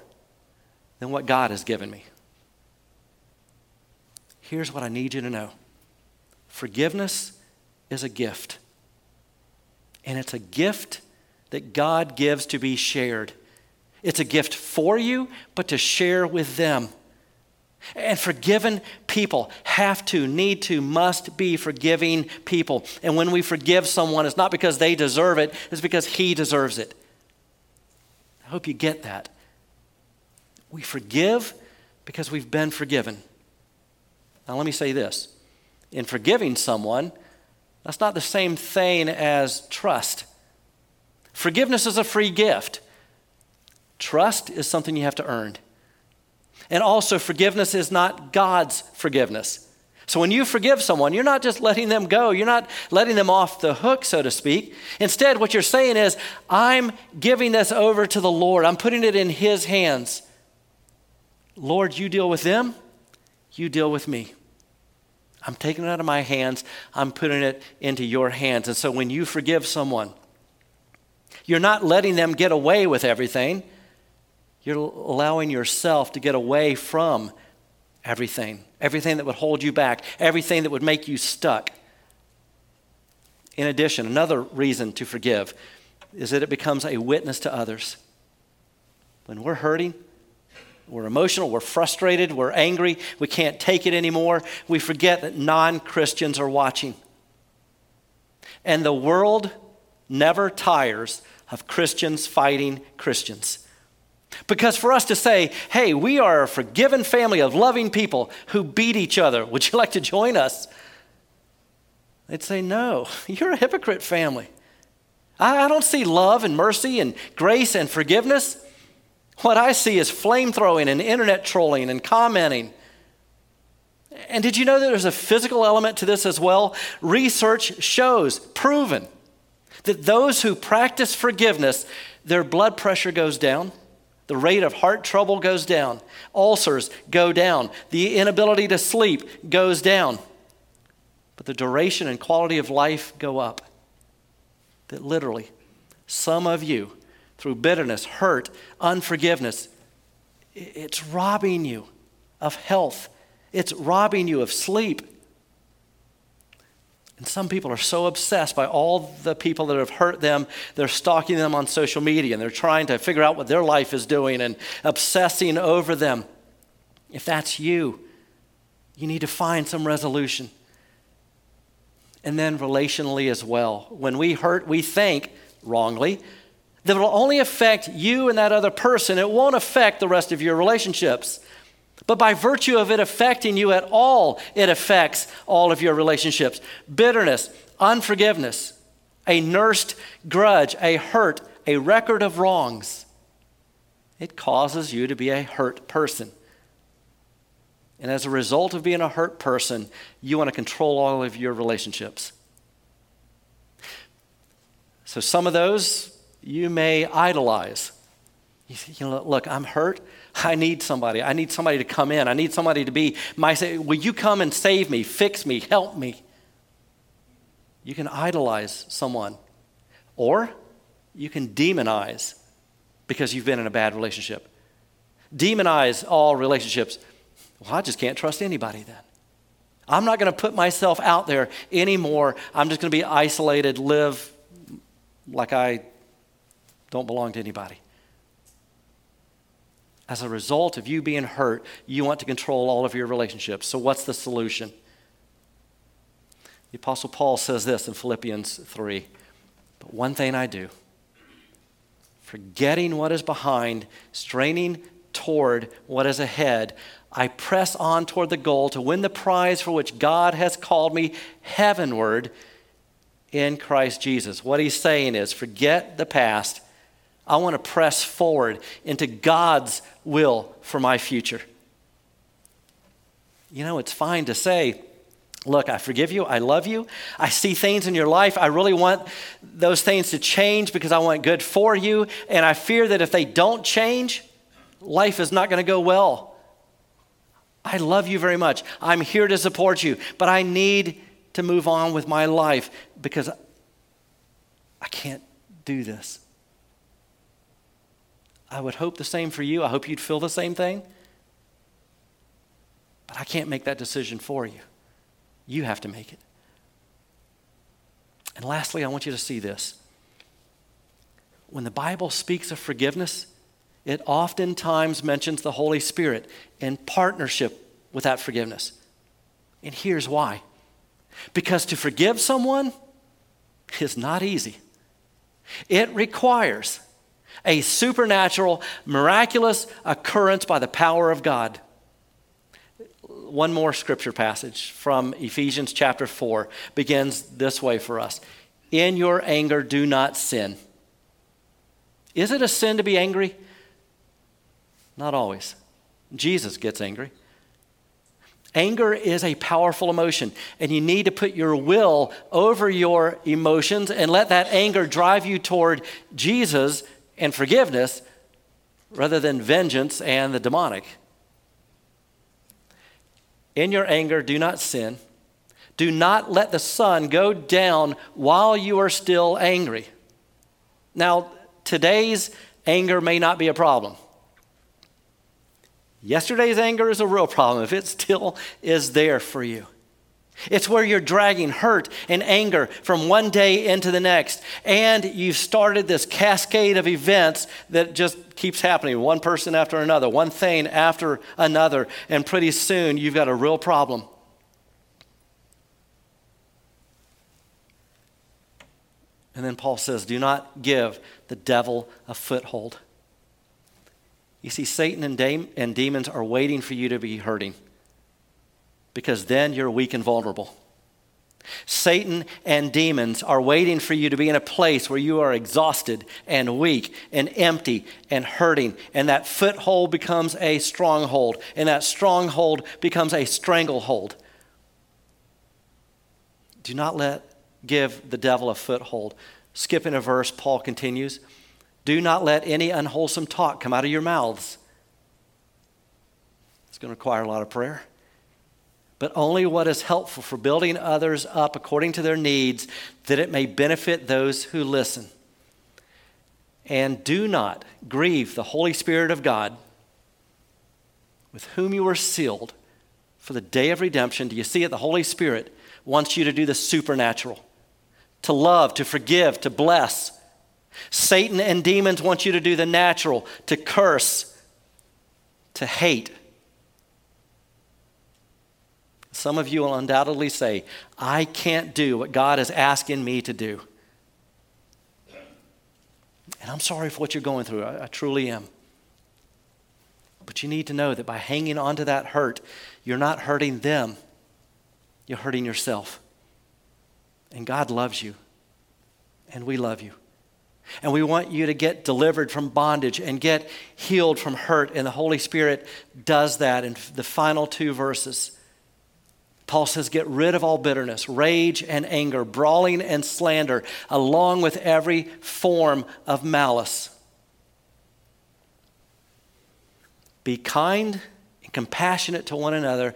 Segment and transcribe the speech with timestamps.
[1.00, 2.04] than what God has given me.
[4.40, 5.50] Here's what I need you to know
[6.46, 7.32] forgiveness
[7.90, 8.60] is a gift,
[10.04, 11.00] and it's a gift
[11.50, 13.32] that God gives to be shared.
[14.04, 15.26] It's a gift for you,
[15.56, 16.90] but to share with them.
[17.96, 22.84] And forgiven people have to, need to, must be forgiving people.
[23.02, 26.78] And when we forgive someone, it's not because they deserve it, it's because He deserves
[26.78, 26.94] it.
[28.48, 29.28] I hope you get that.
[30.70, 31.52] We forgive
[32.06, 33.18] because we've been forgiven.
[34.48, 35.28] Now, let me say this
[35.92, 37.12] in forgiving someone,
[37.84, 40.24] that's not the same thing as trust.
[41.34, 42.80] Forgiveness is a free gift,
[43.98, 45.56] trust is something you have to earn.
[46.70, 49.67] And also, forgiveness is not God's forgiveness.
[50.08, 53.28] So when you forgive someone, you're not just letting them go, you're not letting them
[53.28, 54.74] off the hook, so to speak.
[54.98, 56.16] Instead, what you're saying is,
[56.48, 60.22] I'm giving this over to the Lord, I'm putting it in His hands.
[61.56, 62.74] Lord, you deal with them,
[63.52, 64.32] you deal with me.
[65.46, 68.66] I'm taking it out of my hands, I'm putting it into your hands.
[68.66, 70.14] And so when you forgive someone,
[71.44, 73.62] you're not letting them get away with everything.
[74.62, 77.30] You're allowing yourself to get away from
[78.04, 81.70] everything, everything that would hold you back, everything that would make you stuck.
[83.56, 85.54] In addition, another reason to forgive
[86.16, 87.96] is that it becomes a witness to others.
[89.26, 89.94] When we're hurting,
[90.86, 95.80] we're emotional, we're frustrated, we're angry, we can't take it anymore, we forget that non
[95.80, 96.94] Christians are watching.
[98.64, 99.50] And the world
[100.08, 103.66] never tires of Christians fighting Christians.
[104.46, 108.62] Because for us to say, hey, we are a forgiven family of loving people who
[108.62, 110.68] beat each other, would you like to join us?
[112.28, 114.48] They'd say, no, you're a hypocrite family.
[115.40, 118.56] I, don't see love and mercy and grace and forgiveness.
[119.38, 122.72] What I see is flame throwing and internet trolling and commenting.
[124.28, 126.74] And did you know that there's a physical element to this as well?
[127.00, 129.06] Research shows, proven,
[129.84, 131.86] that those who practice forgiveness,
[132.24, 133.70] their blood pressure goes down,
[134.28, 136.00] the rate of heart trouble goes down,
[136.34, 140.18] ulcers go down, the inability to sleep goes down,
[141.36, 143.62] but the duration and quality of life go up.
[144.88, 145.50] That literally,
[146.06, 146.92] some of you,
[147.38, 149.68] through bitterness, hurt, unforgiveness,
[150.54, 151.86] it's robbing you
[152.40, 153.08] of health,
[153.52, 155.02] it's robbing you of sleep.
[157.18, 160.86] And some people are so obsessed by all the people that have hurt them, they're
[160.86, 164.06] stalking them on social media and they're trying to figure out what their life is
[164.06, 166.24] doing and obsessing over them.
[167.10, 168.00] If that's you,
[168.96, 170.50] you need to find some resolution.
[172.22, 173.86] And then relationally as well.
[173.90, 175.32] When we hurt, we think
[175.64, 176.20] wrongly
[176.84, 180.30] that it will only affect you and that other person, it won't affect the rest
[180.30, 181.40] of your relationships.
[182.08, 186.58] But by virtue of it affecting you at all, it affects all of your relationships.
[186.92, 188.72] Bitterness, unforgiveness,
[189.26, 189.94] a nursed
[190.26, 193.04] grudge, a hurt, a record of wrongs.
[194.18, 196.32] It causes you to be a hurt person.
[198.00, 199.90] And as a result of being a hurt person,
[200.22, 202.32] you want to control all of your relationships.
[205.04, 207.92] So some of those you may idolize.
[208.66, 210.00] You, say, you know, look, I'm hurt.
[210.44, 211.22] I need somebody.
[211.22, 212.28] I need somebody to come in.
[212.28, 215.60] I need somebody to be my say, will you come and save me, fix me,
[215.60, 216.22] help me?
[217.84, 219.36] You can idolize someone.
[220.16, 220.50] Or
[221.14, 222.34] you can demonize
[223.06, 224.48] because you've been in a bad relationship.
[225.34, 226.98] Demonize all relationships.
[227.60, 228.96] Well, I just can't trust anybody then.
[229.88, 232.36] I'm not going to put myself out there anymore.
[232.54, 234.32] I'm just going to be isolated, live
[235.30, 235.82] like I
[236.90, 237.78] don't belong to anybody.
[240.08, 243.66] As a result of you being hurt, you want to control all of your relationships.
[243.66, 244.72] So, what's the solution?
[246.72, 249.06] The Apostle Paul says this in Philippians 3
[249.78, 250.68] But one thing I do,
[252.22, 256.74] forgetting what is behind, straining toward what is ahead,
[257.10, 260.94] I press on toward the goal to win the prize for which God has called
[260.94, 262.30] me heavenward
[263.32, 264.44] in Christ Jesus.
[264.44, 266.60] What he's saying is forget the past.
[267.28, 271.40] I want to press forward into God's will for my future.
[273.50, 274.82] You know, it's fine to say,
[275.46, 276.24] Look, I forgive you.
[276.24, 276.86] I love you.
[277.18, 278.36] I see things in your life.
[278.36, 279.06] I really want
[279.42, 282.06] those things to change because I want good for you.
[282.28, 284.24] And I fear that if they don't change,
[284.80, 286.34] life is not going to go well.
[287.64, 288.64] I love you very much.
[288.80, 291.00] I'm here to support you, but I need
[291.34, 293.30] to move on with my life because
[294.82, 295.22] I can't
[295.64, 296.18] do this.
[298.50, 299.62] I would hope the same for you.
[299.62, 300.82] I hope you'd feel the same thing.
[303.06, 304.60] But I can't make that decision for you.
[305.46, 306.18] You have to make it.
[308.36, 309.74] And lastly, I want you to see this.
[311.48, 313.26] When the Bible speaks of forgiveness,
[313.84, 316.28] it oftentimes mentions the Holy Spirit
[316.60, 318.72] in partnership with that forgiveness.
[319.62, 320.42] And here's why
[321.34, 322.72] because to forgive someone
[323.80, 324.58] is not easy,
[325.68, 326.80] it requires
[327.48, 331.60] a supernatural, miraculous occurrence by the power of God
[333.30, 338.20] one more scripture passage from Ephesians chapter 4 begins this way for us
[338.70, 340.56] In your anger, do not sin.
[342.14, 343.36] Is it a sin to be angry?
[344.96, 345.54] Not always.
[346.14, 347.12] Jesus gets angry.
[348.54, 353.90] Anger is a powerful emotion, and you need to put your will over your emotions
[353.90, 355.82] and let that anger drive you toward
[356.14, 356.82] Jesus
[357.18, 358.02] and forgiveness
[358.90, 360.84] rather than vengeance and the demonic.
[363.54, 364.98] In your anger, do not sin.
[365.76, 369.86] Do not let the sun go down while you are still angry.
[370.94, 371.30] Now,
[371.64, 372.30] today's
[372.66, 373.96] anger may not be a problem.
[376.02, 379.66] Yesterday's anger is a real problem if it still is there for you.
[380.50, 384.42] It's where you're dragging hurt and anger from one day into the next.
[384.64, 390.08] And you've started this cascade of events that just keeps happening one person after another,
[390.08, 391.88] one thing after another.
[392.08, 394.04] And pretty soon you've got a real problem.
[399.34, 400.98] And then Paul says, Do not give
[401.28, 402.78] the devil a foothold.
[404.40, 407.54] You see, Satan and, de- and demons are waiting for you to be hurting
[408.98, 410.56] because then you're weak and vulnerable.
[411.66, 415.32] Satan and demons are waiting for you to be in a place where you are
[415.32, 418.76] exhausted and weak and empty and hurting.
[418.92, 424.16] And that foothold becomes a stronghold, and that stronghold becomes a stranglehold.
[426.64, 427.22] Do not let
[427.64, 429.14] give the devil a foothold.
[429.54, 431.20] Skipping a verse, Paul continues
[431.84, 434.58] Do not let any unwholesome talk come out of your mouths.
[436.66, 437.82] It's going to require a lot of prayer
[438.98, 442.66] but only what is helpful for building others up according to their needs,
[443.06, 445.06] that it may benefit those who listen.
[446.66, 449.56] And do not grieve the Holy Spirit of God,
[451.32, 452.52] with whom you are sealed
[453.18, 454.28] for the day of redemption.
[454.28, 454.70] Do you see it?
[454.70, 457.42] The Holy Spirit wants you to do the supernatural,
[458.22, 460.12] to love, to forgive, to bless.
[460.90, 464.36] Satan and demons want you to do the natural, to curse,
[465.54, 466.10] to hate.
[469.18, 470.64] Some of you will undoubtedly say,
[470.96, 473.60] I can't do what God is asking me to do.
[476.40, 477.64] And I'm sorry for what you're going through.
[477.64, 478.44] I, I truly am.
[480.24, 482.40] But you need to know that by hanging on to that hurt,
[482.84, 483.96] you're not hurting them,
[485.08, 485.98] you're hurting yourself.
[487.32, 488.14] And God loves you,
[489.32, 489.90] and we love you.
[490.80, 494.70] And we want you to get delivered from bondage and get healed from hurt.
[494.76, 495.66] And the Holy Spirit
[496.04, 498.37] does that in the final two verses.
[499.48, 504.58] Paul says, Get rid of all bitterness, rage and anger, brawling and slander, along with
[504.58, 506.90] every form of malice.
[510.22, 511.00] Be kind
[511.42, 512.94] and compassionate to one another,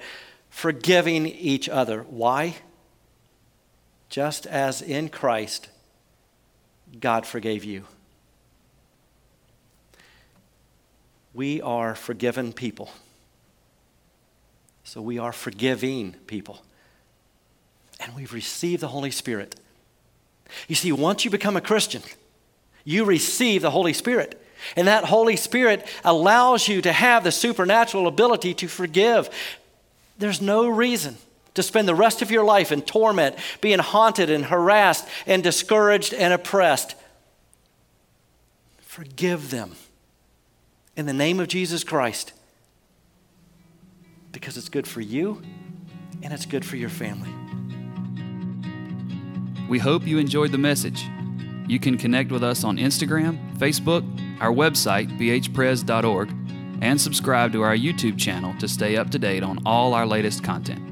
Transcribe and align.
forgiving 0.50 1.26
each 1.26 1.70
other. 1.70 2.02
Why? 2.02 2.56
Just 4.10 4.46
as 4.46 4.82
in 4.82 5.08
Christ, 5.08 5.70
God 7.00 7.26
forgave 7.26 7.64
you. 7.64 7.86
We 11.32 11.62
are 11.62 11.94
forgiven 11.94 12.52
people. 12.52 12.90
So 14.84 15.00
we 15.00 15.18
are 15.18 15.32
forgiving 15.32 16.12
people. 16.26 16.62
And 18.00 18.14
we've 18.16 18.32
received 18.32 18.82
the 18.82 18.88
Holy 18.88 19.10
Spirit. 19.10 19.54
You 20.68 20.74
see, 20.74 20.92
once 20.92 21.24
you 21.24 21.30
become 21.30 21.56
a 21.56 21.60
Christian, 21.60 22.02
you 22.84 23.04
receive 23.04 23.62
the 23.62 23.70
Holy 23.70 23.92
Spirit. 23.92 24.38
And 24.76 24.88
that 24.88 25.04
Holy 25.04 25.36
Spirit 25.36 25.86
allows 26.04 26.68
you 26.68 26.82
to 26.82 26.92
have 26.92 27.24
the 27.24 27.32
supernatural 27.32 28.06
ability 28.06 28.54
to 28.54 28.68
forgive. 28.68 29.30
There's 30.18 30.40
no 30.40 30.68
reason 30.68 31.16
to 31.54 31.62
spend 31.62 31.86
the 31.86 31.94
rest 31.94 32.22
of 32.22 32.30
your 32.30 32.44
life 32.44 32.72
in 32.72 32.82
torment, 32.82 33.36
being 33.60 33.78
haunted 33.78 34.30
and 34.30 34.46
harassed 34.46 35.06
and 35.26 35.42
discouraged 35.42 36.14
and 36.14 36.32
oppressed. 36.32 36.94
Forgive 38.80 39.50
them 39.50 39.72
in 40.96 41.06
the 41.06 41.12
name 41.12 41.40
of 41.40 41.48
Jesus 41.48 41.84
Christ 41.84 42.32
because 44.32 44.56
it's 44.56 44.68
good 44.68 44.86
for 44.86 45.00
you 45.00 45.40
and 46.22 46.32
it's 46.32 46.46
good 46.46 46.64
for 46.64 46.76
your 46.76 46.88
family. 46.88 47.30
We 49.68 49.78
hope 49.78 50.06
you 50.06 50.18
enjoyed 50.18 50.52
the 50.52 50.58
message. 50.58 51.04
You 51.66 51.78
can 51.78 51.96
connect 51.96 52.32
with 52.32 52.42
us 52.42 52.64
on 52.64 52.76
Instagram, 52.76 53.56
Facebook, 53.56 54.02
our 54.40 54.52
website, 54.52 55.16
bhpres.org, 55.18 56.30
and 56.82 57.00
subscribe 57.00 57.52
to 57.52 57.62
our 57.62 57.76
YouTube 57.76 58.18
channel 58.18 58.54
to 58.58 58.68
stay 58.68 58.96
up 58.96 59.10
to 59.10 59.18
date 59.18 59.42
on 59.42 59.60
all 59.64 59.94
our 59.94 60.04
latest 60.04 60.42
content. 60.42 60.91